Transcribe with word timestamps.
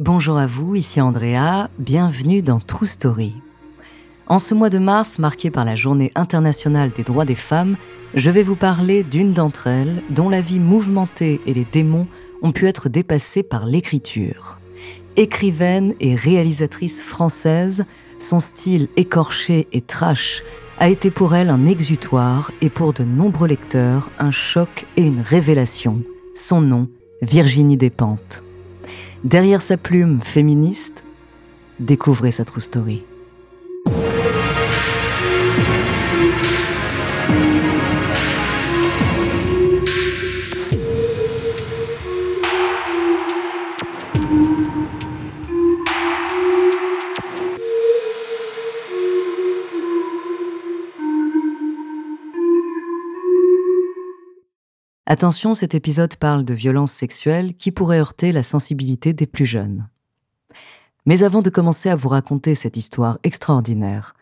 Bonjour 0.00 0.38
à 0.38 0.46
vous, 0.46 0.76
ici 0.76 1.00
Andrea, 1.00 1.68
bienvenue 1.80 2.40
dans 2.40 2.60
True 2.60 2.86
Story. 2.86 3.34
En 4.28 4.38
ce 4.38 4.54
mois 4.54 4.70
de 4.70 4.78
mars 4.78 5.18
marqué 5.18 5.50
par 5.50 5.64
la 5.64 5.74
Journée 5.74 6.12
internationale 6.14 6.92
des 6.94 7.02
droits 7.02 7.24
des 7.24 7.34
femmes, 7.34 7.76
je 8.14 8.30
vais 8.30 8.44
vous 8.44 8.54
parler 8.54 9.02
d'une 9.02 9.32
d'entre 9.32 9.66
elles 9.66 10.04
dont 10.10 10.28
la 10.28 10.40
vie 10.40 10.60
mouvementée 10.60 11.40
et 11.46 11.52
les 11.52 11.64
démons 11.64 12.06
ont 12.42 12.52
pu 12.52 12.68
être 12.68 12.88
dépassés 12.88 13.42
par 13.42 13.66
l'écriture. 13.66 14.60
Écrivaine 15.16 15.94
et 15.98 16.14
réalisatrice 16.14 17.02
française, 17.02 17.84
son 18.18 18.38
style 18.38 18.86
écorché 18.96 19.66
et 19.72 19.80
trash 19.80 20.44
a 20.78 20.88
été 20.88 21.10
pour 21.10 21.34
elle 21.34 21.50
un 21.50 21.66
exutoire 21.66 22.52
et 22.60 22.70
pour 22.70 22.92
de 22.92 23.02
nombreux 23.02 23.48
lecteurs 23.48 24.12
un 24.20 24.30
choc 24.30 24.86
et 24.96 25.02
une 25.02 25.22
révélation. 25.22 26.04
Son 26.34 26.60
nom, 26.60 26.88
Virginie 27.20 27.76
Despentes. 27.76 28.44
Derrière 29.24 29.62
sa 29.62 29.76
plume 29.76 30.20
féministe, 30.20 31.02
découvrez 31.80 32.30
sa 32.30 32.44
true 32.44 32.60
story. 32.60 33.02
Attention, 55.10 55.54
cet 55.54 55.74
épisode 55.74 56.16
parle 56.16 56.44
de 56.44 56.52
violences 56.52 56.92
sexuelles 56.92 57.56
qui 57.56 57.72
pourraient 57.72 57.98
heurter 57.98 58.30
la 58.30 58.42
sensibilité 58.42 59.14
des 59.14 59.26
plus 59.26 59.46
jeunes. 59.46 59.88
Mais 61.06 61.22
avant 61.22 61.40
de 61.40 61.48
commencer 61.48 61.88
à 61.88 61.96
vous 61.96 62.10
raconter 62.10 62.54
cette 62.54 62.76
histoire 62.76 63.18
extraordinaire, 63.22 64.12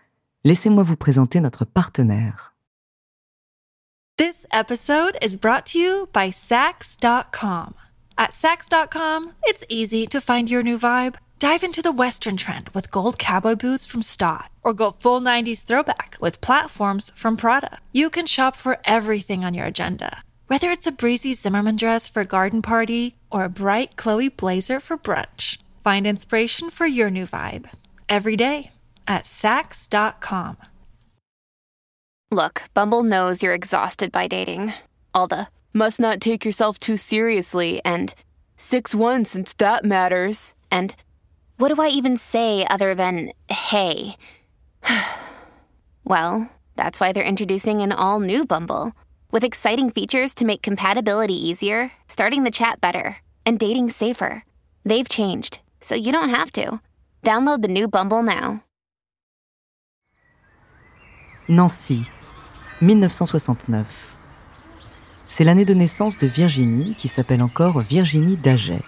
laissez-moi 0.44 0.84
vous 0.84 0.94
présenter 0.94 1.40
notre 1.40 1.64
partenaire. 1.64 2.54
This 4.16 4.46
episode 4.52 5.18
is 5.20 5.36
brought 5.36 5.64
to 5.72 5.78
you 5.80 6.06
by 6.14 6.30
Sax.com. 6.30 7.74
At 8.16 8.32
Sax.com, 8.32 9.32
it's 9.48 9.64
easy 9.68 10.06
to 10.06 10.20
find 10.20 10.48
your 10.48 10.62
new 10.62 10.78
vibe. 10.78 11.16
Dive 11.40 11.64
into 11.64 11.82
the 11.82 11.92
Western 11.92 12.36
trend 12.36 12.68
with 12.74 12.92
gold 12.92 13.18
cowboy 13.18 13.56
boots 13.56 13.84
from 13.84 14.02
Stott, 14.02 14.50
or 14.62 14.72
go 14.72 14.92
full 14.92 15.20
90s 15.20 15.64
throwback 15.64 16.16
with 16.20 16.40
platforms 16.40 17.10
from 17.16 17.36
Prada. 17.36 17.80
You 17.92 18.08
can 18.08 18.26
shop 18.26 18.54
for 18.54 18.78
everything 18.84 19.44
on 19.44 19.52
your 19.52 19.66
agenda 19.66 20.22
whether 20.46 20.70
it's 20.70 20.86
a 20.86 20.92
breezy 20.92 21.34
Zimmerman 21.34 21.76
dress 21.76 22.08
for 22.08 22.20
a 22.20 22.24
garden 22.24 22.62
party 22.62 23.16
or 23.30 23.44
a 23.44 23.48
bright 23.48 23.96
Chloe 23.96 24.28
blazer 24.28 24.80
for 24.80 24.96
brunch, 24.96 25.58
find 25.82 26.06
inspiration 26.06 26.70
for 26.70 26.86
your 26.86 27.10
new 27.10 27.26
vibe 27.26 27.68
every 28.08 28.36
day 28.36 28.70
at 29.06 29.26
Sax.com. 29.26 30.56
Look, 32.30 32.62
Bumble 32.74 33.04
knows 33.04 33.42
you're 33.42 33.54
exhausted 33.54 34.10
by 34.10 34.26
dating. 34.26 34.72
All 35.14 35.26
the 35.26 35.48
must 35.72 36.00
not 36.00 36.20
take 36.20 36.44
yourself 36.44 36.78
too 36.78 36.96
seriously 36.96 37.80
and 37.84 38.14
6 38.56 38.94
1 38.94 39.24
since 39.24 39.52
that 39.54 39.84
matters. 39.84 40.54
And 40.70 40.94
what 41.58 41.74
do 41.74 41.80
I 41.80 41.88
even 41.88 42.16
say 42.16 42.66
other 42.68 42.94
than 42.94 43.32
hey? 43.48 44.16
well, 46.04 46.50
that's 46.74 47.00
why 47.00 47.12
they're 47.12 47.24
introducing 47.24 47.80
an 47.80 47.92
all 47.92 48.20
new 48.20 48.44
Bumble. 48.44 48.92
With 49.32 49.42
exciting 49.42 49.90
features 49.90 50.34
to 50.34 50.44
make 50.44 50.62
compatibility 50.62 51.34
easier, 51.34 51.90
starting 52.06 52.44
the 52.44 52.50
chat 52.50 52.80
better, 52.80 53.16
and 53.44 53.58
dating 53.58 53.90
safer. 53.90 54.44
They've 54.84 55.08
changed, 55.08 55.58
so 55.80 55.96
you 55.96 56.12
don't 56.12 56.30
have 56.30 56.52
to. 56.52 56.80
Download 57.24 57.60
the 57.60 57.68
new 57.68 57.88
Bumble 57.88 58.22
now. 58.22 58.62
Nancy, 61.48 62.08
1969. 62.80 64.16
C'est 65.26 65.42
l'année 65.42 65.64
de 65.64 65.74
naissance 65.74 66.16
de 66.16 66.28
Virginie, 66.28 66.94
qui 66.94 67.08
s'appelle 67.08 67.42
encore 67.42 67.80
Virginie 67.80 68.36
Daget. 68.36 68.82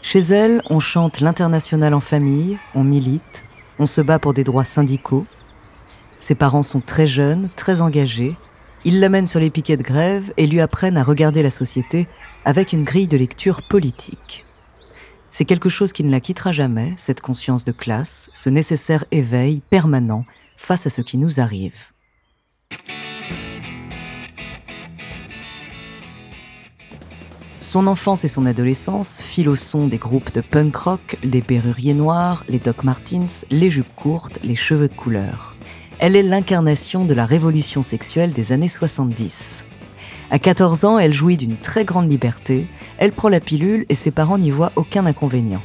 Chez 0.00 0.20
elle, 0.20 0.62
on 0.70 0.80
chante 0.80 1.20
l'international 1.20 1.92
en 1.92 2.00
famille, 2.00 2.58
on 2.74 2.82
milite, 2.82 3.44
on 3.78 3.84
se 3.84 4.00
bat 4.00 4.18
pour 4.18 4.32
des 4.32 4.44
droits 4.44 4.64
syndicaux. 4.64 5.26
Ses 6.18 6.34
parents 6.34 6.62
sont 6.62 6.80
très 6.80 7.06
jeunes, 7.06 7.50
très 7.56 7.82
engagés, 7.82 8.36
ils 8.84 9.00
l'amènent 9.00 9.26
sur 9.26 9.40
les 9.40 9.50
piquets 9.50 9.76
de 9.76 9.82
grève 9.82 10.32
et 10.36 10.46
lui 10.46 10.60
apprennent 10.60 10.96
à 10.96 11.04
regarder 11.04 11.42
la 11.42 11.50
société 11.50 12.08
avec 12.44 12.72
une 12.72 12.84
grille 12.84 13.06
de 13.06 13.16
lecture 13.16 13.62
politique. 13.62 14.44
C'est 15.30 15.44
quelque 15.44 15.68
chose 15.68 15.92
qui 15.92 16.04
ne 16.04 16.10
la 16.10 16.20
quittera 16.20 16.52
jamais, 16.52 16.92
cette 16.96 17.20
conscience 17.20 17.64
de 17.64 17.72
classe, 17.72 18.30
ce 18.34 18.50
nécessaire 18.50 19.04
éveil 19.10 19.62
permanent 19.70 20.24
face 20.56 20.86
à 20.86 20.90
ce 20.90 21.00
qui 21.00 21.16
nous 21.16 21.40
arrive. 21.40 21.92
Son 27.60 27.86
enfance 27.86 28.24
et 28.24 28.28
son 28.28 28.44
adolescence 28.44 29.22
filent 29.22 29.48
au 29.48 29.56
son 29.56 29.86
des 29.86 29.96
groupes 29.96 30.34
de 30.34 30.42
punk 30.42 30.76
rock, 30.76 31.16
les 31.22 31.40
Berruriers 31.40 31.94
Noirs, 31.94 32.44
les 32.48 32.58
Doc 32.58 32.84
Martins, 32.84 33.44
les 33.50 33.70
jupes 33.70 33.94
courtes, 33.96 34.40
les 34.42 34.56
cheveux 34.56 34.88
de 34.88 34.94
couleur. 34.94 35.56
Elle 36.04 36.16
est 36.16 36.22
l'incarnation 36.22 37.04
de 37.04 37.14
la 37.14 37.24
révolution 37.24 37.84
sexuelle 37.84 38.32
des 38.32 38.50
années 38.50 38.66
70. 38.66 39.64
À 40.32 40.40
14 40.40 40.84
ans, 40.84 40.98
elle 40.98 41.12
jouit 41.12 41.36
d'une 41.36 41.56
très 41.56 41.84
grande 41.84 42.10
liberté, 42.10 42.66
elle 42.98 43.12
prend 43.12 43.28
la 43.28 43.38
pilule 43.38 43.86
et 43.88 43.94
ses 43.94 44.10
parents 44.10 44.36
n'y 44.36 44.50
voient 44.50 44.72
aucun 44.74 45.06
inconvénient. 45.06 45.62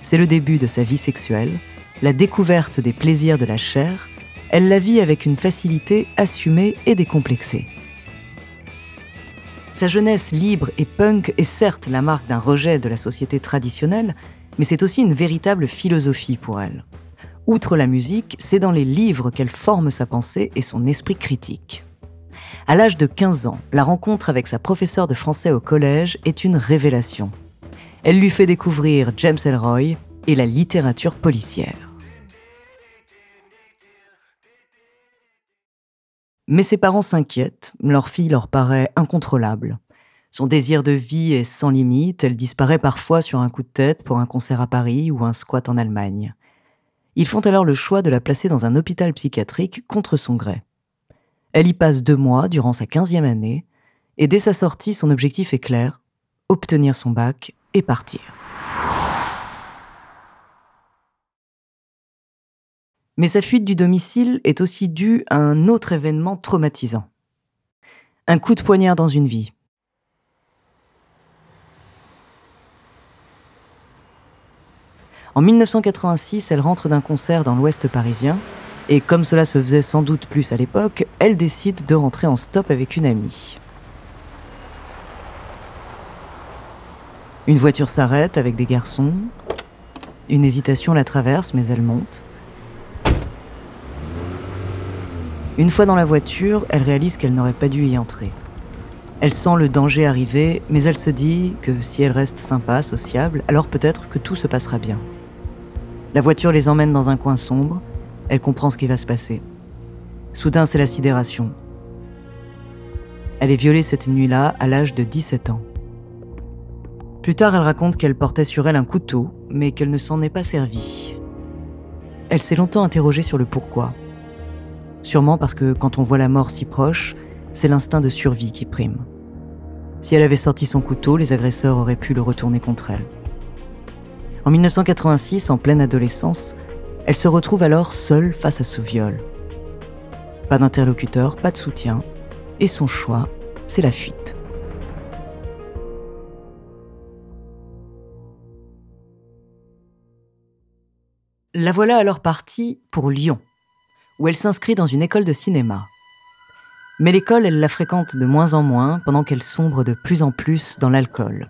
C'est 0.00 0.16
le 0.16 0.28
début 0.28 0.58
de 0.58 0.68
sa 0.68 0.84
vie 0.84 0.96
sexuelle, 0.96 1.58
la 2.02 2.12
découverte 2.12 2.78
des 2.78 2.92
plaisirs 2.92 3.36
de 3.36 3.46
la 3.46 3.56
chair, 3.56 4.08
elle 4.50 4.68
la 4.68 4.78
vit 4.78 5.00
avec 5.00 5.26
une 5.26 5.34
facilité 5.34 6.06
assumée 6.16 6.76
et 6.86 6.94
décomplexée. 6.94 7.66
Sa 9.72 9.88
jeunesse 9.88 10.30
libre 10.30 10.70
et 10.78 10.84
punk 10.84 11.34
est 11.36 11.42
certes 11.42 11.88
la 11.88 12.00
marque 12.00 12.28
d'un 12.28 12.38
rejet 12.38 12.78
de 12.78 12.88
la 12.88 12.96
société 12.96 13.40
traditionnelle, 13.40 14.14
mais 14.56 14.64
c'est 14.64 14.84
aussi 14.84 15.02
une 15.02 15.14
véritable 15.14 15.66
philosophie 15.66 16.36
pour 16.36 16.60
elle. 16.60 16.84
Outre 17.48 17.78
la 17.78 17.86
musique, 17.86 18.36
c'est 18.38 18.58
dans 18.58 18.72
les 18.72 18.84
livres 18.84 19.30
qu'elle 19.30 19.48
forme 19.48 19.88
sa 19.88 20.04
pensée 20.04 20.50
et 20.54 20.60
son 20.60 20.86
esprit 20.86 21.16
critique. 21.16 21.82
À 22.66 22.76
l'âge 22.76 22.98
de 22.98 23.06
15 23.06 23.46
ans, 23.46 23.58
la 23.72 23.84
rencontre 23.84 24.28
avec 24.28 24.46
sa 24.46 24.58
professeure 24.58 25.08
de 25.08 25.14
français 25.14 25.50
au 25.50 25.58
collège 25.58 26.18
est 26.26 26.44
une 26.44 26.58
révélation. 26.58 27.30
Elle 28.02 28.20
lui 28.20 28.28
fait 28.28 28.44
découvrir 28.44 29.12
James 29.16 29.38
Elroy 29.42 29.96
et 30.26 30.34
la 30.34 30.44
littérature 30.44 31.14
policière. 31.14 31.90
Mais 36.48 36.62
ses 36.62 36.76
parents 36.76 37.00
s'inquiètent, 37.00 37.72
leur 37.82 38.10
fille 38.10 38.28
leur 38.28 38.48
paraît 38.48 38.92
incontrôlable. 38.94 39.78
Son 40.32 40.46
désir 40.46 40.82
de 40.82 40.92
vie 40.92 41.32
est 41.32 41.44
sans 41.44 41.70
limite, 41.70 42.24
elle 42.24 42.36
disparaît 42.36 42.78
parfois 42.78 43.22
sur 43.22 43.40
un 43.40 43.48
coup 43.48 43.62
de 43.62 43.68
tête 43.68 44.02
pour 44.02 44.18
un 44.18 44.26
concert 44.26 44.60
à 44.60 44.66
Paris 44.66 45.10
ou 45.10 45.24
un 45.24 45.32
squat 45.32 45.70
en 45.70 45.78
Allemagne. 45.78 46.34
Ils 47.18 47.26
font 47.26 47.40
alors 47.40 47.64
le 47.64 47.74
choix 47.74 48.00
de 48.00 48.10
la 48.10 48.20
placer 48.20 48.48
dans 48.48 48.64
un 48.64 48.76
hôpital 48.76 49.12
psychiatrique 49.12 49.84
contre 49.88 50.16
son 50.16 50.36
gré. 50.36 50.62
Elle 51.52 51.66
y 51.66 51.74
passe 51.74 52.04
deux 52.04 52.16
mois 52.16 52.46
durant 52.46 52.72
sa 52.72 52.86
quinzième 52.86 53.24
année, 53.24 53.66
et 54.18 54.28
dès 54.28 54.38
sa 54.38 54.52
sortie, 54.52 54.94
son 54.94 55.10
objectif 55.10 55.52
est 55.52 55.58
clair, 55.58 56.00
obtenir 56.48 56.94
son 56.94 57.10
bac 57.10 57.56
et 57.74 57.82
partir. 57.82 58.20
Mais 63.16 63.26
sa 63.26 63.42
fuite 63.42 63.64
du 63.64 63.74
domicile 63.74 64.40
est 64.44 64.60
aussi 64.60 64.88
due 64.88 65.24
à 65.28 65.38
un 65.38 65.66
autre 65.66 65.90
événement 65.90 66.36
traumatisant. 66.36 67.10
Un 68.28 68.38
coup 68.38 68.54
de 68.54 68.62
poignard 68.62 68.94
dans 68.94 69.08
une 69.08 69.26
vie, 69.26 69.52
En 75.38 75.40
1986, 75.40 76.50
elle 76.50 76.58
rentre 76.58 76.88
d'un 76.88 77.00
concert 77.00 77.44
dans 77.44 77.54
l'ouest 77.54 77.86
parisien, 77.86 78.36
et 78.88 79.00
comme 79.00 79.22
cela 79.22 79.44
se 79.44 79.62
faisait 79.62 79.82
sans 79.82 80.02
doute 80.02 80.26
plus 80.26 80.50
à 80.50 80.56
l'époque, 80.56 81.06
elle 81.20 81.36
décide 81.36 81.86
de 81.86 81.94
rentrer 81.94 82.26
en 82.26 82.34
stop 82.34 82.72
avec 82.72 82.96
une 82.96 83.06
amie. 83.06 83.56
Une 87.46 87.56
voiture 87.56 87.88
s'arrête 87.88 88.36
avec 88.36 88.56
des 88.56 88.66
garçons. 88.66 89.12
Une 90.28 90.44
hésitation 90.44 90.92
la 90.92 91.04
traverse, 91.04 91.54
mais 91.54 91.68
elle 91.68 91.82
monte. 91.82 92.24
Une 95.56 95.70
fois 95.70 95.86
dans 95.86 95.94
la 95.94 96.04
voiture, 96.04 96.66
elle 96.68 96.82
réalise 96.82 97.16
qu'elle 97.16 97.36
n'aurait 97.36 97.52
pas 97.52 97.68
dû 97.68 97.86
y 97.86 97.96
entrer. 97.96 98.32
Elle 99.20 99.32
sent 99.32 99.54
le 99.56 99.68
danger 99.68 100.04
arriver, 100.04 100.62
mais 100.68 100.82
elle 100.82 100.98
se 100.98 101.10
dit 101.10 101.54
que 101.62 101.80
si 101.80 102.02
elle 102.02 102.10
reste 102.10 102.38
sympa, 102.38 102.82
sociable, 102.82 103.44
alors 103.46 103.68
peut-être 103.68 104.08
que 104.08 104.18
tout 104.18 104.34
se 104.34 104.48
passera 104.48 104.78
bien. 104.78 104.98
La 106.14 106.20
voiture 106.20 106.52
les 106.52 106.68
emmène 106.68 106.92
dans 106.92 107.10
un 107.10 107.16
coin 107.16 107.36
sombre. 107.36 107.80
Elle 108.28 108.40
comprend 108.40 108.70
ce 108.70 108.78
qui 108.78 108.86
va 108.86 108.96
se 108.96 109.06
passer. 109.06 109.42
Soudain, 110.32 110.66
c'est 110.66 110.78
la 110.78 110.86
sidération. 110.86 111.50
Elle 113.40 113.50
est 113.50 113.56
violée 113.56 113.82
cette 113.82 114.08
nuit-là 114.08 114.54
à 114.58 114.66
l'âge 114.66 114.94
de 114.94 115.04
17 115.04 115.50
ans. 115.50 115.60
Plus 117.22 117.34
tard, 117.34 117.54
elle 117.54 117.62
raconte 117.62 117.96
qu'elle 117.96 118.14
portait 118.14 118.44
sur 118.44 118.66
elle 118.68 118.76
un 118.76 118.84
couteau, 118.84 119.30
mais 119.50 119.72
qu'elle 119.72 119.90
ne 119.90 119.96
s'en 119.96 120.22
est 120.22 120.30
pas 120.30 120.42
servie. 120.42 121.18
Elle 122.30 122.42
s'est 122.42 122.56
longtemps 122.56 122.84
interrogée 122.84 123.22
sur 123.22 123.38
le 123.38 123.44
pourquoi. 123.44 123.94
Sûrement 125.02 125.38
parce 125.38 125.54
que 125.54 125.72
quand 125.72 125.98
on 125.98 126.02
voit 126.02 126.18
la 126.18 126.28
mort 126.28 126.50
si 126.50 126.64
proche, 126.64 127.16
c'est 127.52 127.68
l'instinct 127.68 128.00
de 128.00 128.08
survie 128.08 128.52
qui 128.52 128.64
prime. 128.64 128.98
Si 130.00 130.14
elle 130.14 130.22
avait 130.22 130.36
sorti 130.36 130.66
son 130.66 130.80
couteau, 130.80 131.16
les 131.16 131.32
agresseurs 131.32 131.76
auraient 131.76 131.96
pu 131.96 132.14
le 132.14 132.22
retourner 132.22 132.60
contre 132.60 132.90
elle. 132.90 133.04
En 134.48 134.50
1986, 134.50 135.50
en 135.50 135.58
pleine 135.58 135.82
adolescence, 135.82 136.56
elle 137.04 137.18
se 137.18 137.28
retrouve 137.28 137.62
alors 137.62 137.92
seule 137.92 138.32
face 138.32 138.62
à 138.62 138.64
ce 138.64 138.80
viol. 138.80 139.20
Pas 140.48 140.56
d'interlocuteur, 140.56 141.36
pas 141.36 141.50
de 141.50 141.58
soutien, 141.58 142.00
et 142.58 142.66
son 142.66 142.86
choix, 142.86 143.28
c'est 143.66 143.82
la 143.82 143.90
fuite. 143.90 144.36
La 151.52 151.72
voilà 151.72 151.98
alors 151.98 152.20
partie 152.20 152.80
pour 152.90 153.10
Lyon, 153.10 153.40
où 154.18 154.28
elle 154.28 154.34
s'inscrit 154.34 154.74
dans 154.74 154.86
une 154.86 155.02
école 155.02 155.24
de 155.24 155.34
cinéma. 155.34 155.84
Mais 157.00 157.12
l'école, 157.12 157.44
elle 157.44 157.60
la 157.60 157.68
fréquente 157.68 158.16
de 158.16 158.24
moins 158.24 158.54
en 158.54 158.62
moins 158.62 159.02
pendant 159.04 159.24
qu'elle 159.24 159.42
sombre 159.42 159.84
de 159.84 159.92
plus 159.92 160.22
en 160.22 160.30
plus 160.30 160.78
dans 160.78 160.88
l'alcool. 160.88 161.48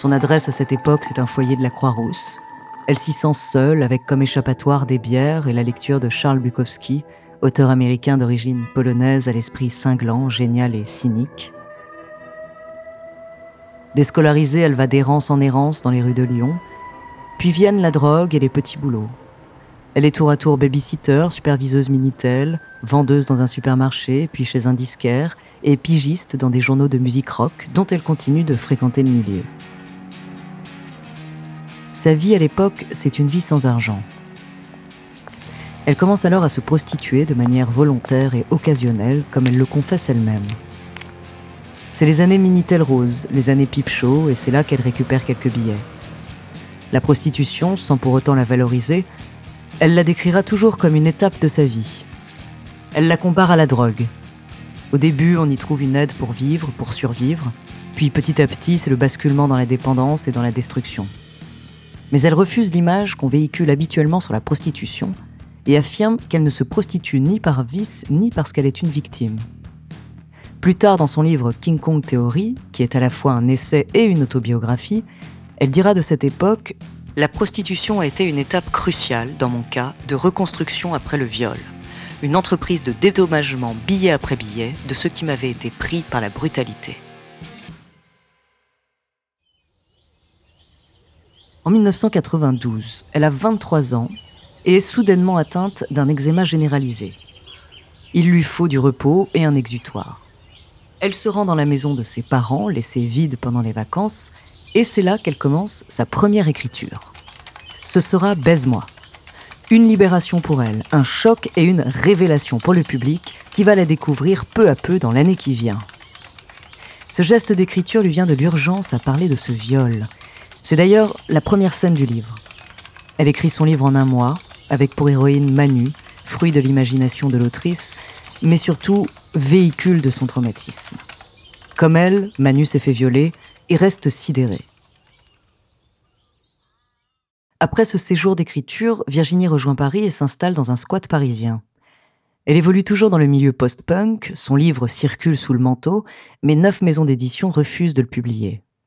Son 0.00 0.12
adresse 0.12 0.48
à 0.48 0.52
cette 0.52 0.72
époque, 0.72 1.04
c'est 1.04 1.18
un 1.18 1.26
foyer 1.26 1.56
de 1.56 1.62
la 1.62 1.68
Croix-Rousse. 1.68 2.40
Elle 2.88 2.96
s'y 2.96 3.12
sent 3.12 3.34
seule 3.34 3.82
avec 3.82 4.06
comme 4.06 4.22
échappatoire 4.22 4.86
des 4.86 4.98
bières 4.98 5.46
et 5.46 5.52
la 5.52 5.62
lecture 5.62 6.00
de 6.00 6.08
Charles 6.08 6.38
Bukowski, 6.38 7.04
auteur 7.42 7.68
américain 7.68 8.16
d'origine 8.16 8.64
polonaise 8.74 9.28
à 9.28 9.32
l'esprit 9.32 9.68
cinglant, 9.68 10.30
génial 10.30 10.74
et 10.74 10.86
cynique. 10.86 11.52
Déscolarisée, 13.94 14.60
elle 14.60 14.72
va 14.72 14.86
d'errance 14.86 15.30
en 15.30 15.38
errance 15.38 15.82
dans 15.82 15.90
les 15.90 16.00
rues 16.00 16.14
de 16.14 16.22
Lyon, 16.22 16.54
puis 17.38 17.52
viennent 17.52 17.82
la 17.82 17.90
drogue 17.90 18.34
et 18.34 18.38
les 18.38 18.48
petits 18.48 18.78
boulots. 18.78 19.10
Elle 19.92 20.06
est 20.06 20.14
tour 20.14 20.30
à 20.30 20.38
tour 20.38 20.56
babysitter, 20.56 21.26
superviseuse 21.28 21.90
Minitel, 21.90 22.58
vendeuse 22.82 23.26
dans 23.26 23.42
un 23.42 23.46
supermarché, 23.46 24.30
puis 24.32 24.46
chez 24.46 24.66
un 24.66 24.72
disquaire, 24.72 25.36
et 25.62 25.76
pigiste 25.76 26.36
dans 26.36 26.48
des 26.48 26.62
journaux 26.62 26.88
de 26.88 26.96
musique 26.96 27.28
rock 27.28 27.68
dont 27.74 27.86
elle 27.88 28.02
continue 28.02 28.44
de 28.44 28.56
fréquenter 28.56 29.02
le 29.02 29.10
milieu. 29.10 29.42
Sa 31.92 32.14
vie 32.14 32.36
à 32.36 32.38
l'époque, 32.38 32.86
c'est 32.92 33.18
une 33.18 33.26
vie 33.26 33.40
sans 33.40 33.66
argent. 33.66 34.00
Elle 35.86 35.96
commence 35.96 36.24
alors 36.24 36.44
à 36.44 36.48
se 36.48 36.60
prostituer 36.60 37.24
de 37.24 37.34
manière 37.34 37.68
volontaire 37.68 38.34
et 38.34 38.46
occasionnelle, 38.50 39.24
comme 39.32 39.48
elle 39.48 39.58
le 39.58 39.66
confesse 39.66 40.08
elle-même. 40.08 40.46
C'est 41.92 42.06
les 42.06 42.20
années 42.20 42.38
Minitel 42.38 42.82
Rose, 42.82 43.26
les 43.32 43.50
années 43.50 43.66
Pipe 43.66 43.88
Show, 43.88 44.28
et 44.28 44.36
c'est 44.36 44.52
là 44.52 44.62
qu'elle 44.62 44.80
récupère 44.80 45.24
quelques 45.24 45.50
billets. 45.50 45.80
La 46.92 47.00
prostitution, 47.00 47.76
sans 47.76 47.96
pour 47.96 48.12
autant 48.12 48.36
la 48.36 48.44
valoriser, 48.44 49.04
elle 49.80 49.94
la 49.96 50.04
décrira 50.04 50.44
toujours 50.44 50.78
comme 50.78 50.94
une 50.94 51.08
étape 51.08 51.40
de 51.40 51.48
sa 51.48 51.64
vie. 51.64 52.04
Elle 52.94 53.08
la 53.08 53.16
compare 53.16 53.50
à 53.50 53.56
la 53.56 53.66
drogue. 53.66 54.06
Au 54.92 54.98
début, 54.98 55.36
on 55.36 55.50
y 55.50 55.56
trouve 55.56 55.82
une 55.82 55.96
aide 55.96 56.12
pour 56.12 56.30
vivre, 56.30 56.70
pour 56.70 56.92
survivre, 56.92 57.50
puis 57.96 58.10
petit 58.10 58.40
à 58.40 58.46
petit, 58.46 58.78
c'est 58.78 58.90
le 58.90 58.96
basculement 58.96 59.48
dans 59.48 59.56
la 59.56 59.66
dépendance 59.66 60.28
et 60.28 60.32
dans 60.32 60.42
la 60.42 60.52
destruction. 60.52 61.08
Mais 62.12 62.20
elle 62.22 62.34
refuse 62.34 62.72
l'image 62.72 63.14
qu'on 63.14 63.28
véhicule 63.28 63.70
habituellement 63.70 64.20
sur 64.20 64.32
la 64.32 64.40
prostitution 64.40 65.14
et 65.66 65.76
affirme 65.76 66.16
qu'elle 66.28 66.42
ne 66.42 66.50
se 66.50 66.64
prostitue 66.64 67.20
ni 67.20 67.40
par 67.40 67.64
vice 67.64 68.04
ni 68.10 68.30
parce 68.30 68.52
qu'elle 68.52 68.66
est 68.66 68.82
une 68.82 68.88
victime. 68.88 69.38
Plus 70.60 70.74
tard 70.74 70.96
dans 70.96 71.06
son 71.06 71.22
livre 71.22 71.52
King 71.52 71.78
Kong 71.78 72.04
Theory, 72.04 72.54
qui 72.72 72.82
est 72.82 72.96
à 72.96 73.00
la 73.00 73.10
fois 73.10 73.32
un 73.32 73.48
essai 73.48 73.86
et 73.94 74.04
une 74.04 74.22
autobiographie, 74.22 75.04
elle 75.56 75.70
dira 75.70 75.94
de 75.94 76.00
cette 76.00 76.24
époque 76.24 76.74
la 77.16 77.28
prostitution 77.28 78.00
a 78.00 78.06
été 78.06 78.24
une 78.24 78.38
étape 78.38 78.70
cruciale, 78.70 79.36
dans 79.36 79.48
mon 79.48 79.62
cas, 79.62 79.94
de 80.06 80.14
reconstruction 80.14 80.94
après 80.94 81.18
le 81.18 81.24
viol. 81.24 81.58
Une 82.22 82.36
entreprise 82.36 82.82
de 82.82 82.92
dédommagement 82.92 83.74
billet 83.86 84.12
après 84.12 84.36
billet 84.36 84.74
de 84.86 84.94
ceux 84.94 85.08
qui 85.08 85.24
m'avaient 85.24 85.50
été 85.50 85.70
pris 85.70 86.02
par 86.02 86.20
la 86.20 86.28
brutalité. 86.28 86.96
En 91.70 91.72
1992, 91.72 93.04
elle 93.12 93.22
a 93.22 93.30
23 93.30 93.94
ans 93.94 94.08
et 94.64 94.78
est 94.78 94.80
soudainement 94.80 95.36
atteinte 95.36 95.84
d'un 95.92 96.08
eczéma 96.08 96.42
généralisé. 96.42 97.12
Il 98.12 98.28
lui 98.28 98.42
faut 98.42 98.66
du 98.66 98.80
repos 98.80 99.28
et 99.34 99.44
un 99.44 99.54
exutoire. 99.54 100.20
Elle 100.98 101.14
se 101.14 101.28
rend 101.28 101.44
dans 101.44 101.54
la 101.54 101.66
maison 101.66 101.94
de 101.94 102.02
ses 102.02 102.22
parents, 102.22 102.68
laissée 102.68 103.04
vide 103.04 103.36
pendant 103.40 103.60
les 103.60 103.70
vacances, 103.70 104.32
et 104.74 104.82
c'est 104.82 105.00
là 105.00 105.16
qu'elle 105.16 105.38
commence 105.38 105.84
sa 105.86 106.06
première 106.06 106.48
écriture. 106.48 107.12
Ce 107.84 108.00
sera 108.00 108.34
Baise-moi. 108.34 108.84
Une 109.70 109.86
libération 109.86 110.40
pour 110.40 110.64
elle, 110.64 110.82
un 110.90 111.04
choc 111.04 111.50
et 111.54 111.62
une 111.62 111.82
révélation 111.82 112.58
pour 112.58 112.74
le 112.74 112.82
public 112.82 113.36
qui 113.52 113.62
va 113.62 113.76
la 113.76 113.84
découvrir 113.84 114.44
peu 114.44 114.68
à 114.68 114.74
peu 114.74 114.98
dans 114.98 115.12
l'année 115.12 115.36
qui 115.36 115.54
vient. 115.54 115.78
Ce 117.06 117.22
geste 117.22 117.52
d'écriture 117.52 118.02
lui 118.02 118.10
vient 118.10 118.26
de 118.26 118.34
l'urgence 118.34 118.92
à 118.92 118.98
parler 118.98 119.28
de 119.28 119.36
ce 119.36 119.52
viol. 119.52 120.08
C'est 120.62 120.76
d'ailleurs 120.76 121.16
la 121.28 121.40
première 121.40 121.74
scène 121.74 121.94
du 121.94 122.06
livre. 122.06 122.36
Elle 123.18 123.28
écrit 123.28 123.50
son 123.50 123.64
livre 123.64 123.84
en 123.84 123.94
un 123.94 124.04
mois, 124.04 124.38
avec 124.68 124.94
pour 124.94 125.08
héroïne 125.08 125.52
Manu, 125.52 125.88
fruit 126.24 126.52
de 126.52 126.60
l'imagination 126.60 127.28
de 127.28 127.36
l'autrice, 127.36 127.96
mais 128.42 128.56
surtout 128.56 129.06
véhicule 129.34 130.00
de 130.00 130.10
son 130.10 130.26
traumatisme. 130.26 130.96
Comme 131.76 131.96
elle, 131.96 132.30
Manu 132.38 132.66
s'est 132.66 132.78
fait 132.78 132.92
violer, 132.92 133.32
et 133.68 133.76
reste 133.76 134.10
sidéré. 134.10 134.60
Après 137.60 137.84
ce 137.84 137.98
séjour 137.98 138.36
d'écriture, 138.36 139.04
Virginie 139.06 139.46
rejoint 139.46 139.74
Paris 139.74 140.04
et 140.04 140.10
s'installe 140.10 140.54
dans 140.54 140.70
un 140.70 140.76
squat 140.76 141.06
parisien. 141.06 141.62
Elle 142.46 142.56
évolue 142.56 142.84
toujours 142.84 143.10
dans 143.10 143.18
le 143.18 143.26
milieu 143.26 143.52
post-punk, 143.52 144.32
son 144.34 144.56
livre 144.56 144.86
circule 144.86 145.36
sous 145.36 145.52
le 145.52 145.58
manteau, 145.58 146.04
mais 146.42 146.54
neuf 146.54 146.80
maisons 146.80 147.04
d'édition 147.04 147.50
refusent 147.50 147.94
de 147.94 148.02
le 148.02 148.08
publier. 148.08 148.62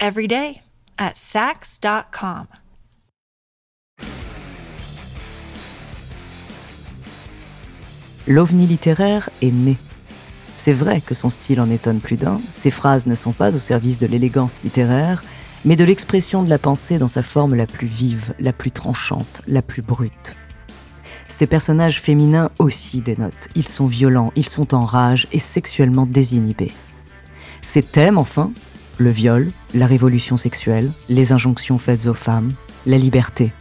every 0.00 0.28
day 0.28 0.62
at 0.98 1.12
Sax.com. 1.14 2.46
L'ovni 8.26 8.66
littéraire 8.66 9.30
est 9.40 9.50
né. 9.50 9.78
C'est 10.56 10.72
vrai 10.72 11.00
que 11.00 11.14
son 11.14 11.30
style 11.30 11.60
en 11.60 11.70
étonne 11.70 12.00
plus 12.00 12.16
d'un, 12.16 12.40
ses 12.52 12.70
phrases 12.70 13.06
ne 13.06 13.14
sont 13.14 13.32
pas 13.32 13.54
au 13.54 13.58
service 13.58 13.98
de 13.98 14.06
l'élégance 14.06 14.60
littéraire, 14.62 15.24
mais 15.64 15.76
de 15.76 15.84
l'expression 15.84 16.42
de 16.42 16.50
la 16.50 16.58
pensée 16.58 16.98
dans 16.98 17.08
sa 17.08 17.22
forme 17.22 17.54
la 17.54 17.66
plus 17.66 17.86
vive, 17.86 18.34
la 18.38 18.52
plus 18.52 18.70
tranchante, 18.70 19.42
la 19.46 19.62
plus 19.62 19.82
brute. 19.82 20.36
Ces 21.26 21.46
personnages 21.46 22.00
féminins 22.00 22.50
aussi 22.58 23.00
dénotent. 23.00 23.48
Ils 23.54 23.68
sont 23.68 23.86
violents, 23.86 24.32
ils 24.36 24.48
sont 24.48 24.74
en 24.74 24.84
rage 24.84 25.28
et 25.32 25.38
sexuellement 25.38 26.06
désinhibés. 26.06 26.72
Ces 27.60 27.82
thèmes, 27.82 28.18
enfin, 28.18 28.52
le 28.98 29.10
viol, 29.10 29.48
la 29.74 29.86
révolution 29.86 30.36
sexuelle, 30.36 30.90
les 31.08 31.32
injonctions 31.32 31.78
faites 31.78 32.06
aux 32.06 32.14
femmes, 32.14 32.52
la 32.86 32.98
liberté, 32.98 33.52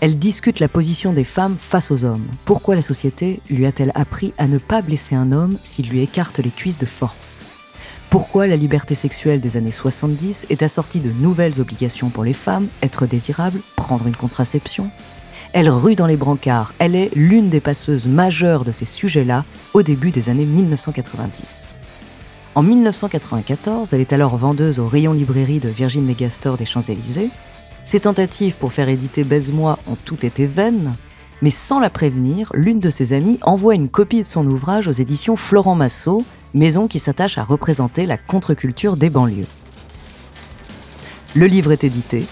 elle 0.00 0.16
discute 0.16 0.60
la 0.60 0.68
position 0.68 1.12
des 1.12 1.24
femmes 1.24 1.56
face 1.58 1.90
aux 1.90 2.04
hommes. 2.04 2.26
Pourquoi 2.44 2.76
la 2.76 2.82
société 2.82 3.40
lui 3.50 3.66
a-t-elle 3.66 3.90
appris 3.96 4.32
à 4.38 4.46
ne 4.46 4.58
pas 4.58 4.80
blesser 4.80 5.16
un 5.16 5.32
homme 5.32 5.58
s'il 5.64 5.88
lui 5.88 6.00
écarte 6.00 6.38
les 6.38 6.50
cuisses 6.50 6.78
de 6.78 6.86
force? 6.86 7.48
Pourquoi 8.08 8.46
la 8.46 8.56
liberté 8.56 8.94
sexuelle 8.94 9.40
des 9.40 9.56
années 9.56 9.72
70 9.72 10.46
est 10.50 10.62
assortie 10.62 11.00
de 11.00 11.10
nouvelles 11.10 11.60
obligations 11.60 12.10
pour 12.10 12.22
les 12.22 12.32
femmes, 12.32 12.68
être 12.80 13.06
désirable, 13.06 13.60
prendre 13.74 14.06
une 14.06 14.16
contraception? 14.16 14.88
Elle 15.52 15.68
rue 15.68 15.96
dans 15.96 16.06
les 16.06 16.16
brancards, 16.16 16.74
elle 16.78 16.94
est 16.94 17.10
l'une 17.16 17.48
des 17.48 17.60
passeuses 17.60 18.06
majeures 18.06 18.64
de 18.64 18.70
ces 18.70 18.84
sujets-là 18.84 19.44
au 19.74 19.82
début 19.82 20.12
des 20.12 20.30
années 20.30 20.46
1990. 20.46 21.77
En 22.58 22.62
1994, 22.64 23.94
elle 23.94 24.00
est 24.00 24.12
alors 24.12 24.36
vendeuse 24.36 24.80
au 24.80 24.88
rayon 24.88 25.12
librairie 25.12 25.60
de 25.60 25.68
Virgin 25.68 26.04
Megastore 26.04 26.56
des 26.56 26.64
Champs-Élysées 26.64 27.30
ses 27.84 28.00
tentatives 28.00 28.56
pour 28.56 28.72
faire 28.72 28.88
éditer 28.88 29.22
Baise-moi 29.22 29.78
ont 29.86 29.96
toutes 30.04 30.24
été 30.24 30.44
vaines, 30.46 30.96
mais 31.40 31.50
sans 31.50 31.78
la 31.78 31.88
prévenir, 31.88 32.50
l'une 32.54 32.80
de 32.80 32.90
ses 32.90 33.12
amies 33.12 33.38
envoie 33.42 33.76
une 33.76 33.88
copie 33.88 34.22
de 34.22 34.26
son 34.26 34.44
ouvrage 34.44 34.88
aux 34.88 34.90
éditions 34.90 35.36
Florent 35.36 35.76
Massot, 35.76 36.24
maison 36.52 36.88
qui 36.88 36.98
s'attache 36.98 37.38
à 37.38 37.44
représenter 37.44 38.06
la 38.06 38.18
contre-culture 38.18 38.96
des 38.96 39.08
banlieues. 39.08 39.46
Le 41.36 41.46
livre 41.46 41.70
est 41.70 41.84
édité, 41.84 42.26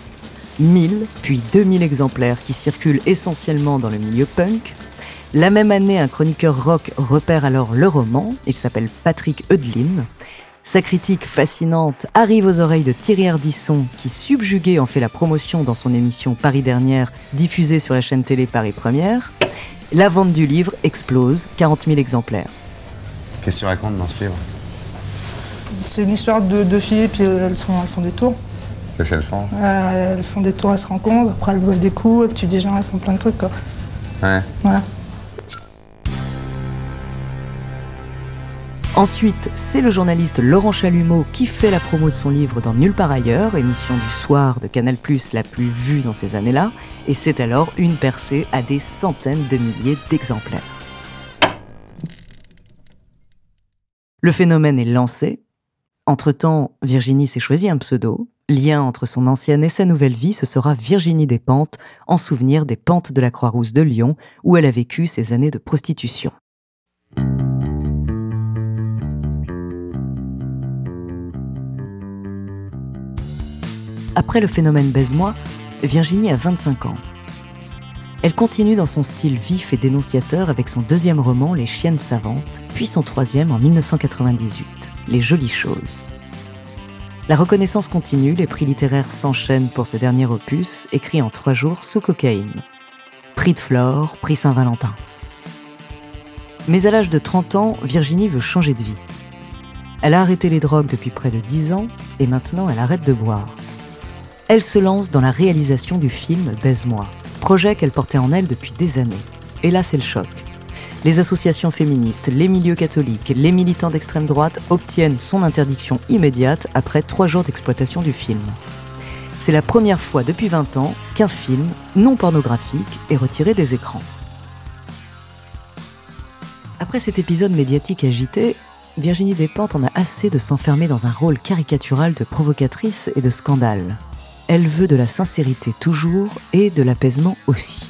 1000 0.59 1.07
puis 1.23 1.41
2000 1.53 1.85
exemplaires 1.85 2.43
qui 2.43 2.53
circulent 2.53 3.01
essentiellement 3.07 3.79
dans 3.79 3.91
le 3.91 3.99
milieu 3.99 4.27
punk. 4.27 4.75
La 5.37 5.51
même 5.51 5.71
année, 5.71 5.99
un 5.99 6.09
chroniqueur 6.09 6.65
rock 6.65 6.93
repère 6.97 7.45
alors 7.45 7.75
le 7.75 7.87
roman, 7.87 8.35
il 8.47 8.55
s'appelle 8.55 8.89
Patrick 9.05 9.45
Eudlin. 9.53 10.07
Sa 10.63 10.81
critique 10.81 11.27
fascinante 11.27 12.07
arrive 12.15 12.47
aux 12.47 12.61
oreilles 12.61 12.85
de 12.85 12.93
Thierry 12.93 13.29
Ardisson, 13.29 13.85
qui 13.99 14.09
subjugué 14.09 14.79
en 14.79 14.87
fait 14.87 14.99
la 14.99 15.11
promotion 15.11 15.63
dans 15.63 15.75
son 15.75 15.93
émission 15.93 16.35
Paris 16.35 16.63
Dernière, 16.63 17.13
diffusée 17.35 17.81
sur 17.81 17.93
la 17.93 18.01
chaîne 18.01 18.25
télé 18.25 18.47
Paris 18.47 18.73
Première. 18.73 19.31
La 19.93 20.09
vente 20.09 20.33
du 20.33 20.47
livre 20.47 20.73
explose, 20.85 21.51
40 21.59 21.85
000 21.85 21.99
exemplaires. 21.99 22.49
Qu'est-ce 23.45 23.57
que 23.57 23.61
tu 23.61 23.67
racontes 23.67 23.99
dans 23.99 24.09
ce 24.09 24.25
livre? 24.25 24.37
C'est 25.85 26.05
une 26.05 26.15
histoire 26.15 26.41
de 26.41 26.65
deux 26.65 26.81
filles, 26.81 27.09
puis 27.09 27.25
elles, 27.25 27.59
sont, 27.59 27.75
elles 27.79 27.89
font 27.89 28.01
des 28.01 28.13
tours. 28.13 28.35
Qu'est-ce 28.97 29.11
qu'elles 29.11 29.23
font? 29.23 29.47
Euh, 29.53 30.15
elles 30.15 30.23
font 30.23 30.41
des 30.41 30.55
tours, 30.55 30.73
elles 30.73 30.79
se 30.79 30.87
rencontrent, 30.87 31.33
après 31.33 31.53
elles 31.53 31.61
boivent 31.61 31.79
des 31.79 31.91
coups, 31.91 32.27
elles 32.27 32.35
tuent 32.35 32.47
des 32.47 32.61
gens, 32.61 32.75
elles 32.79 32.83
font 32.83 32.97
plein 32.97 33.13
de 33.13 33.19
trucs. 33.19 33.37
Quoi. 33.37 33.51
Ouais. 34.23 34.41
Voilà. 34.63 34.81
Ensuite, 38.97 39.51
c'est 39.55 39.83
le 39.83 39.91
journaliste 39.91 40.39
Laurent 40.39 40.73
Chalumeau 40.73 41.27
qui 41.31 41.45
fait 41.45 41.71
la 41.71 41.81
promo 41.81 42.07
de 42.07 42.15
son 42.15 42.31
livre 42.31 42.63
dans 42.63 42.73
Nulle 42.73 42.95
part 42.95 43.11
ailleurs, 43.11 43.55
émission 43.55 43.95
du 43.95 44.09
soir 44.09 44.59
de 44.59 44.69
Canal+, 44.69 44.97
la 45.35 45.43
plus 45.43 45.67
vue 45.67 46.01
dans 46.01 46.15
ces 46.15 46.35
années-là, 46.35 46.73
et 47.07 47.13
c'est 47.13 47.41
alors 47.41 47.75
une 47.77 47.97
percée 47.97 48.47
à 48.53 48.63
des 48.63 48.79
centaines 48.79 49.47
de 49.51 49.59
milliers 49.59 49.99
d'exemplaires. 50.09 50.65
Le 54.23 54.33
phénomène 54.33 54.81
est 54.81 54.87
lancé. 54.87 55.43
Entre-temps, 56.07 56.79
Virginie 56.83 57.27
s'est 57.27 57.39
choisi 57.39 57.69
un 57.69 57.77
pseudo. 57.77 58.31
Lien 58.49 58.81
entre 58.81 59.05
son 59.05 59.27
ancienne 59.27 59.63
et 59.63 59.69
sa 59.69 59.85
nouvelle 59.85 60.15
vie, 60.15 60.33
ce 60.33 60.47
sera 60.47 60.73
Virginie 60.73 61.27
des 61.27 61.39
Pentes, 61.39 61.77
en 62.07 62.17
souvenir 62.17 62.65
des 62.65 62.77
Pentes 62.77 63.13
de 63.13 63.21
la 63.21 63.31
Croix-Rousse 63.31 63.75
de 63.75 63.83
Lyon, 63.83 64.17
où 64.43 64.57
elle 64.57 64.65
a 64.65 64.71
vécu 64.71 65.07
ses 65.07 65.35
années 65.35 65.51
de 65.51 65.59
prostitution. 65.59 66.33
Après 74.19 74.41
le 74.41 74.47
phénomène 74.47 74.93
Baise-moi, 74.93 75.35
Virginie 75.83 76.33
a 76.33 76.37
25 76.37 76.87
ans. 76.87 76.97
Elle 78.23 78.35
continue 78.35 78.75
dans 78.75 78.87
son 78.87 79.03
style 79.03 79.37
vif 79.37 79.75
et 79.75 79.77
dénonciateur 79.77 80.49
avec 80.49 80.71
son 80.71 80.81
deuxième 80.81 81.21
roman 81.21 81.53
Les 81.53 81.67
Chiennes 81.67 81.99
Savantes, 81.99 82.63
puis 82.75 82.87
son 82.87 83.03
troisième 83.03 83.53
en 83.53 83.59
1998, 83.59 84.67
Les 85.09 85.21
Jolies 85.21 85.51
Choses. 85.51 86.07
La 87.29 87.37
reconnaissance 87.37 87.89
continue, 87.89 88.33
les 88.33 88.47
prix 88.47 88.65
littéraires 88.65 89.13
s'enchaînent 89.13 89.69
pour 89.69 89.87
ce 89.87 89.99
dernier 89.99 90.25
opus, 90.25 90.89
écrit 90.93 91.21
en 91.21 91.29
trois 91.29 91.53
jours 91.53 91.85
sous 91.85 92.01
cocaïne. 92.01 92.63
Prix 93.35 93.53
de 93.53 93.59
Flore, 93.59 94.17
prix 94.23 94.37
Saint-Valentin. 94.37 94.95
Mais 96.69 96.87
à 96.87 96.91
l'âge 96.91 97.11
de 97.11 97.19
30 97.19 97.55
ans, 97.55 97.77
Virginie 97.83 98.29
veut 98.29 98.41
changer 98.41 98.73
de 98.73 98.83
vie. 98.83 98.99
Elle 100.01 100.15
a 100.15 100.23
arrêté 100.23 100.49
les 100.49 100.61
drogues 100.61 100.87
depuis 100.87 101.11
près 101.11 101.31
de 101.31 101.39
10 101.39 101.75
ans 101.75 101.87
et 102.19 102.27
maintenant 102.27 102.71
elle 102.71 102.79
arrête 102.79 103.05
de 103.05 103.13
boire. 103.13 103.47
Elle 104.49 104.63
se 104.63 104.79
lance 104.79 105.11
dans 105.11 105.21
la 105.21 105.33
réalisation 105.33 105.99
du 105.99 106.09
film 106.09 106.53
Baise-moi, 106.63 107.05
projet 107.41 107.75
qu'elle 107.75 107.91
portait 107.91 108.19
en 108.19 108.31
elle 108.31 108.47
depuis 108.47 108.71
des 108.71 108.99
années. 108.99 109.17
Et 109.65 109.73
là, 109.73 109.83
c'est 109.83 109.97
le 109.97 110.05
choc. 110.05 110.29
Les 111.05 111.19
associations 111.19 111.73
féministes, 111.73 112.29
les 112.29 112.47
milieux 112.47 112.77
catholiques, 112.77 113.33
les 113.35 113.51
militants 113.51 113.91
d'extrême 113.91 114.27
droite 114.27 114.61
obtiennent 114.71 115.19
son 115.19 115.43
interdiction 115.43 115.99
immédiate 116.09 116.69
après 116.75 117.03
trois 117.03 117.27
jours 117.27 117.43
d'exploitation 117.43 118.03
du 118.03 118.13
film. 118.13 118.41
C'est 119.41 119.51
la 119.51 119.63
première 119.63 120.01
fois 120.01 120.23
depuis 120.23 120.47
20 120.47 120.77
ans 120.77 120.95
qu'un 121.17 121.29
film 121.29 121.67
non 121.97 122.15
pornographique 122.15 123.01
est 123.11 123.17
retiré 123.17 123.53
des 123.53 123.75
écrans. 123.75 124.03
Après 126.79 127.01
cet 127.01 127.19
épisode 127.19 127.53
médiatique 127.53 128.05
agité, 128.05 128.55
Virginie 128.97 129.35
Despentes 129.35 129.75
en 129.75 129.83
a 129.83 129.91
assez 129.97 130.31
de 130.31 130.39
s'enfermer 130.39 130.87
dans 130.87 131.07
un 131.07 131.11
rôle 131.11 131.39
caricatural 131.39 132.15
de 132.15 132.23
provocatrice 132.23 133.11
et 133.17 133.21
de 133.21 133.29
scandale. 133.29 133.97
Elle 134.49 134.69
veut 134.69 134.87
de 134.87 134.95
la 134.95 135.09
sincérité 135.09 135.73
toujours 135.81 136.31
et 136.53 136.71
de 136.71 136.85
l'apaisement 136.85 137.37
aussi. 137.49 137.89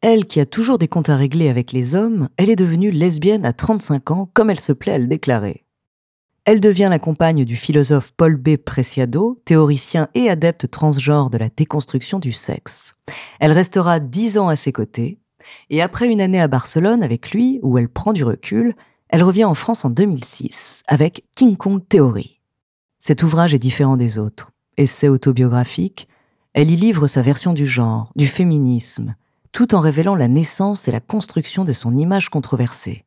Elle 0.00 0.26
qui 0.26 0.40
a 0.40 0.46
toujours 0.46 0.76
des 0.76 0.88
comptes 0.88 1.08
à 1.08 1.16
régler 1.16 1.48
avec 1.48 1.72
les 1.72 1.94
hommes, 1.94 2.28
elle 2.36 2.50
est 2.50 2.56
devenue 2.56 2.90
lesbienne 2.90 3.44
à 3.44 3.52
35 3.52 4.10
ans 4.10 4.30
comme 4.34 4.50
elle 4.50 4.58
se 4.58 4.72
plaît 4.72 4.94
à 4.94 4.98
le 4.98 5.06
déclarer. 5.06 5.64
Elle 6.46 6.58
devient 6.58 6.88
la 6.90 6.98
compagne 6.98 7.44
du 7.44 7.54
philosophe 7.54 8.12
Paul 8.16 8.36
B. 8.36 8.56
Preciado, 8.56 9.40
théoricien 9.44 10.08
et 10.14 10.28
adepte 10.28 10.68
transgenre 10.68 11.30
de 11.30 11.38
la 11.38 11.48
déconstruction 11.48 12.18
du 12.18 12.32
sexe. 12.32 12.96
Elle 13.38 13.52
restera 13.52 14.00
dix 14.00 14.36
ans 14.36 14.48
à 14.48 14.56
ses 14.56 14.72
côtés, 14.72 15.20
et 15.68 15.80
après 15.80 16.08
une 16.08 16.20
année 16.20 16.40
à 16.40 16.48
Barcelone 16.48 17.04
avec 17.04 17.30
lui, 17.30 17.60
où 17.62 17.78
elle 17.78 17.88
prend 17.90 18.12
du 18.12 18.24
recul, 18.24 18.74
elle 19.10 19.22
revient 19.22 19.44
en 19.44 19.54
France 19.54 19.84
en 19.84 19.90
2006 19.90 20.82
avec 20.88 21.24
King 21.36 21.56
Kong 21.56 21.82
Theory. 21.88 22.39
Cet 23.00 23.22
ouvrage 23.22 23.54
est 23.54 23.58
différent 23.58 23.96
des 23.96 24.18
autres. 24.18 24.52
Essai 24.76 25.08
autobiographique, 25.08 26.06
elle 26.52 26.70
y 26.70 26.76
livre 26.76 27.06
sa 27.06 27.22
version 27.22 27.54
du 27.54 27.66
genre, 27.66 28.12
du 28.14 28.26
féminisme, 28.26 29.14
tout 29.52 29.74
en 29.74 29.80
révélant 29.80 30.14
la 30.14 30.28
naissance 30.28 30.86
et 30.86 30.92
la 30.92 31.00
construction 31.00 31.64
de 31.64 31.72
son 31.72 31.96
image 31.96 32.28
controversée. 32.28 33.06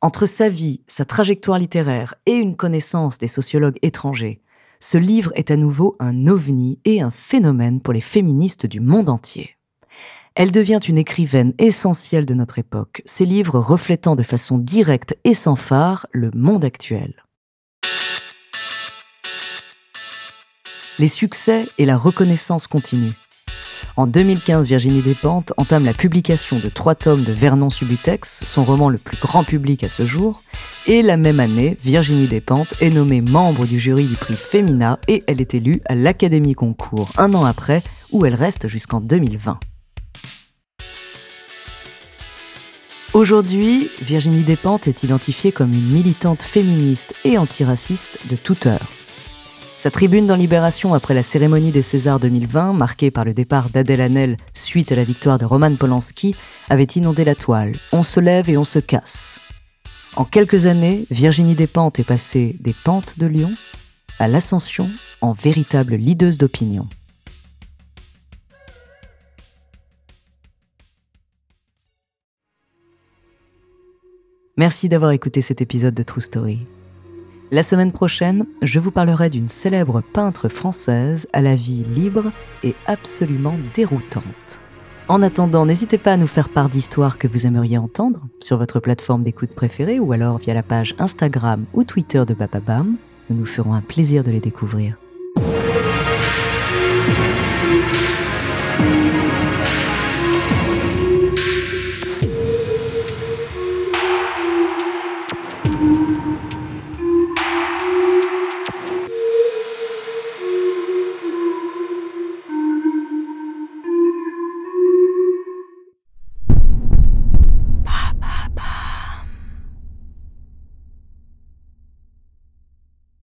Entre 0.00 0.26
sa 0.26 0.48
vie, 0.48 0.82
sa 0.88 1.04
trajectoire 1.04 1.58
littéraire 1.58 2.16
et 2.26 2.34
une 2.34 2.56
connaissance 2.56 3.18
des 3.18 3.28
sociologues 3.28 3.78
étrangers, 3.82 4.40
ce 4.80 4.98
livre 4.98 5.32
est 5.36 5.52
à 5.52 5.56
nouveau 5.56 5.96
un 6.00 6.26
ovni 6.26 6.80
et 6.84 7.00
un 7.00 7.12
phénomène 7.12 7.80
pour 7.80 7.94
les 7.94 8.00
féministes 8.00 8.66
du 8.66 8.80
monde 8.80 9.08
entier. 9.08 9.56
Elle 10.34 10.52
devient 10.52 10.80
une 10.86 10.98
écrivaine 10.98 11.54
essentielle 11.58 12.26
de 12.26 12.34
notre 12.34 12.58
époque, 12.58 13.02
ses 13.06 13.24
livres 13.24 13.58
reflétant 13.58 14.16
de 14.16 14.22
façon 14.22 14.58
directe 14.58 15.16
et 15.24 15.32
sans 15.32 15.56
phare 15.56 16.06
le 16.12 16.30
monde 16.34 16.64
actuel. 16.64 17.25
Les 20.98 21.08
succès 21.08 21.68
et 21.76 21.84
la 21.84 21.98
reconnaissance 21.98 22.66
continuent. 22.66 23.12
En 23.96 24.06
2015, 24.06 24.66
Virginie 24.66 25.02
Despentes 25.02 25.52
entame 25.58 25.84
la 25.84 25.92
publication 25.92 26.58
de 26.58 26.70
trois 26.70 26.94
tomes 26.94 27.22
de 27.22 27.34
Vernon 27.34 27.68
Subutex, 27.68 28.44
son 28.44 28.64
roman 28.64 28.88
le 28.88 28.96
plus 28.96 29.18
grand 29.18 29.44
public 29.44 29.84
à 29.84 29.88
ce 29.88 30.06
jour, 30.06 30.42
et 30.86 31.02
la 31.02 31.18
même 31.18 31.38
année, 31.38 31.76
Virginie 31.84 32.28
Despentes 32.28 32.72
est 32.80 32.88
nommée 32.88 33.20
membre 33.20 33.66
du 33.66 33.78
jury 33.78 34.06
du 34.06 34.16
prix 34.16 34.36
Femina 34.36 34.98
et 35.06 35.22
elle 35.26 35.42
est 35.42 35.52
élue 35.52 35.82
à 35.84 35.94
l'Académie 35.94 36.54
Concours 36.54 37.10
un 37.18 37.34
an 37.34 37.44
après, 37.44 37.82
où 38.10 38.24
elle 38.24 38.34
reste 38.34 38.66
jusqu'en 38.66 39.00
2020. 39.00 39.60
Aujourd'hui, 43.12 43.90
Virginie 44.00 44.44
Despentes 44.44 44.88
est 44.88 45.02
identifiée 45.02 45.52
comme 45.52 45.74
une 45.74 45.92
militante 45.92 46.42
féministe 46.42 47.14
et 47.24 47.36
antiraciste 47.36 48.18
de 48.30 48.36
toute 48.36 48.64
heure. 48.64 48.88
Sa 49.78 49.90
tribune 49.90 50.26
dans 50.26 50.36
Libération 50.36 50.94
après 50.94 51.12
la 51.12 51.22
cérémonie 51.22 51.70
des 51.70 51.82
Césars 51.82 52.18
2020, 52.18 52.72
marquée 52.72 53.10
par 53.10 53.26
le 53.26 53.34
départ 53.34 53.68
d'Adèle 53.68 54.00
Hanel 54.00 54.38
suite 54.54 54.90
à 54.90 54.96
la 54.96 55.04
victoire 55.04 55.36
de 55.36 55.44
Roman 55.44 55.76
Polanski, 55.76 56.34
avait 56.70 56.84
inondé 56.84 57.24
la 57.24 57.34
toile. 57.34 57.72
On 57.92 58.02
se 58.02 58.18
lève 58.18 58.48
et 58.48 58.56
on 58.56 58.64
se 58.64 58.78
casse. 58.78 59.38
En 60.16 60.24
quelques 60.24 60.64
années, 60.64 61.04
Virginie 61.10 61.54
Despentes 61.54 62.00
est 62.00 62.04
passée 62.04 62.56
des 62.58 62.74
pentes 62.84 63.18
de 63.18 63.26
Lyon 63.26 63.54
à 64.18 64.28
l'ascension 64.28 64.90
en 65.20 65.34
véritable 65.34 65.96
leaduse 65.96 66.38
d'opinion. 66.38 66.88
Merci 74.56 74.88
d'avoir 74.88 75.10
écouté 75.10 75.42
cet 75.42 75.60
épisode 75.60 75.92
de 75.92 76.02
True 76.02 76.22
Story. 76.22 76.60
La 77.52 77.62
semaine 77.62 77.92
prochaine, 77.92 78.46
je 78.62 78.80
vous 78.80 78.90
parlerai 78.90 79.30
d'une 79.30 79.48
célèbre 79.48 80.02
peintre 80.12 80.48
française 80.48 81.28
à 81.32 81.40
la 81.40 81.54
vie 81.54 81.84
libre 81.84 82.32
et 82.64 82.74
absolument 82.86 83.54
déroutante. 83.72 84.60
En 85.06 85.22
attendant, 85.22 85.64
n'hésitez 85.64 85.98
pas 85.98 86.14
à 86.14 86.16
nous 86.16 86.26
faire 86.26 86.48
part 86.48 86.68
d'histoires 86.68 87.18
que 87.18 87.28
vous 87.28 87.46
aimeriez 87.46 87.78
entendre 87.78 88.22
sur 88.40 88.58
votre 88.58 88.80
plateforme 88.80 89.22
d'écoute 89.22 89.54
préférée 89.54 90.00
ou 90.00 90.10
alors 90.10 90.38
via 90.38 90.54
la 90.54 90.64
page 90.64 90.96
Instagram 90.98 91.66
ou 91.72 91.84
Twitter 91.84 92.24
de 92.26 92.34
Bababam. 92.34 92.96
Nous 93.30 93.36
nous 93.36 93.46
ferons 93.46 93.74
un 93.74 93.82
plaisir 93.82 94.24
de 94.24 94.32
les 94.32 94.40
découvrir. 94.40 94.96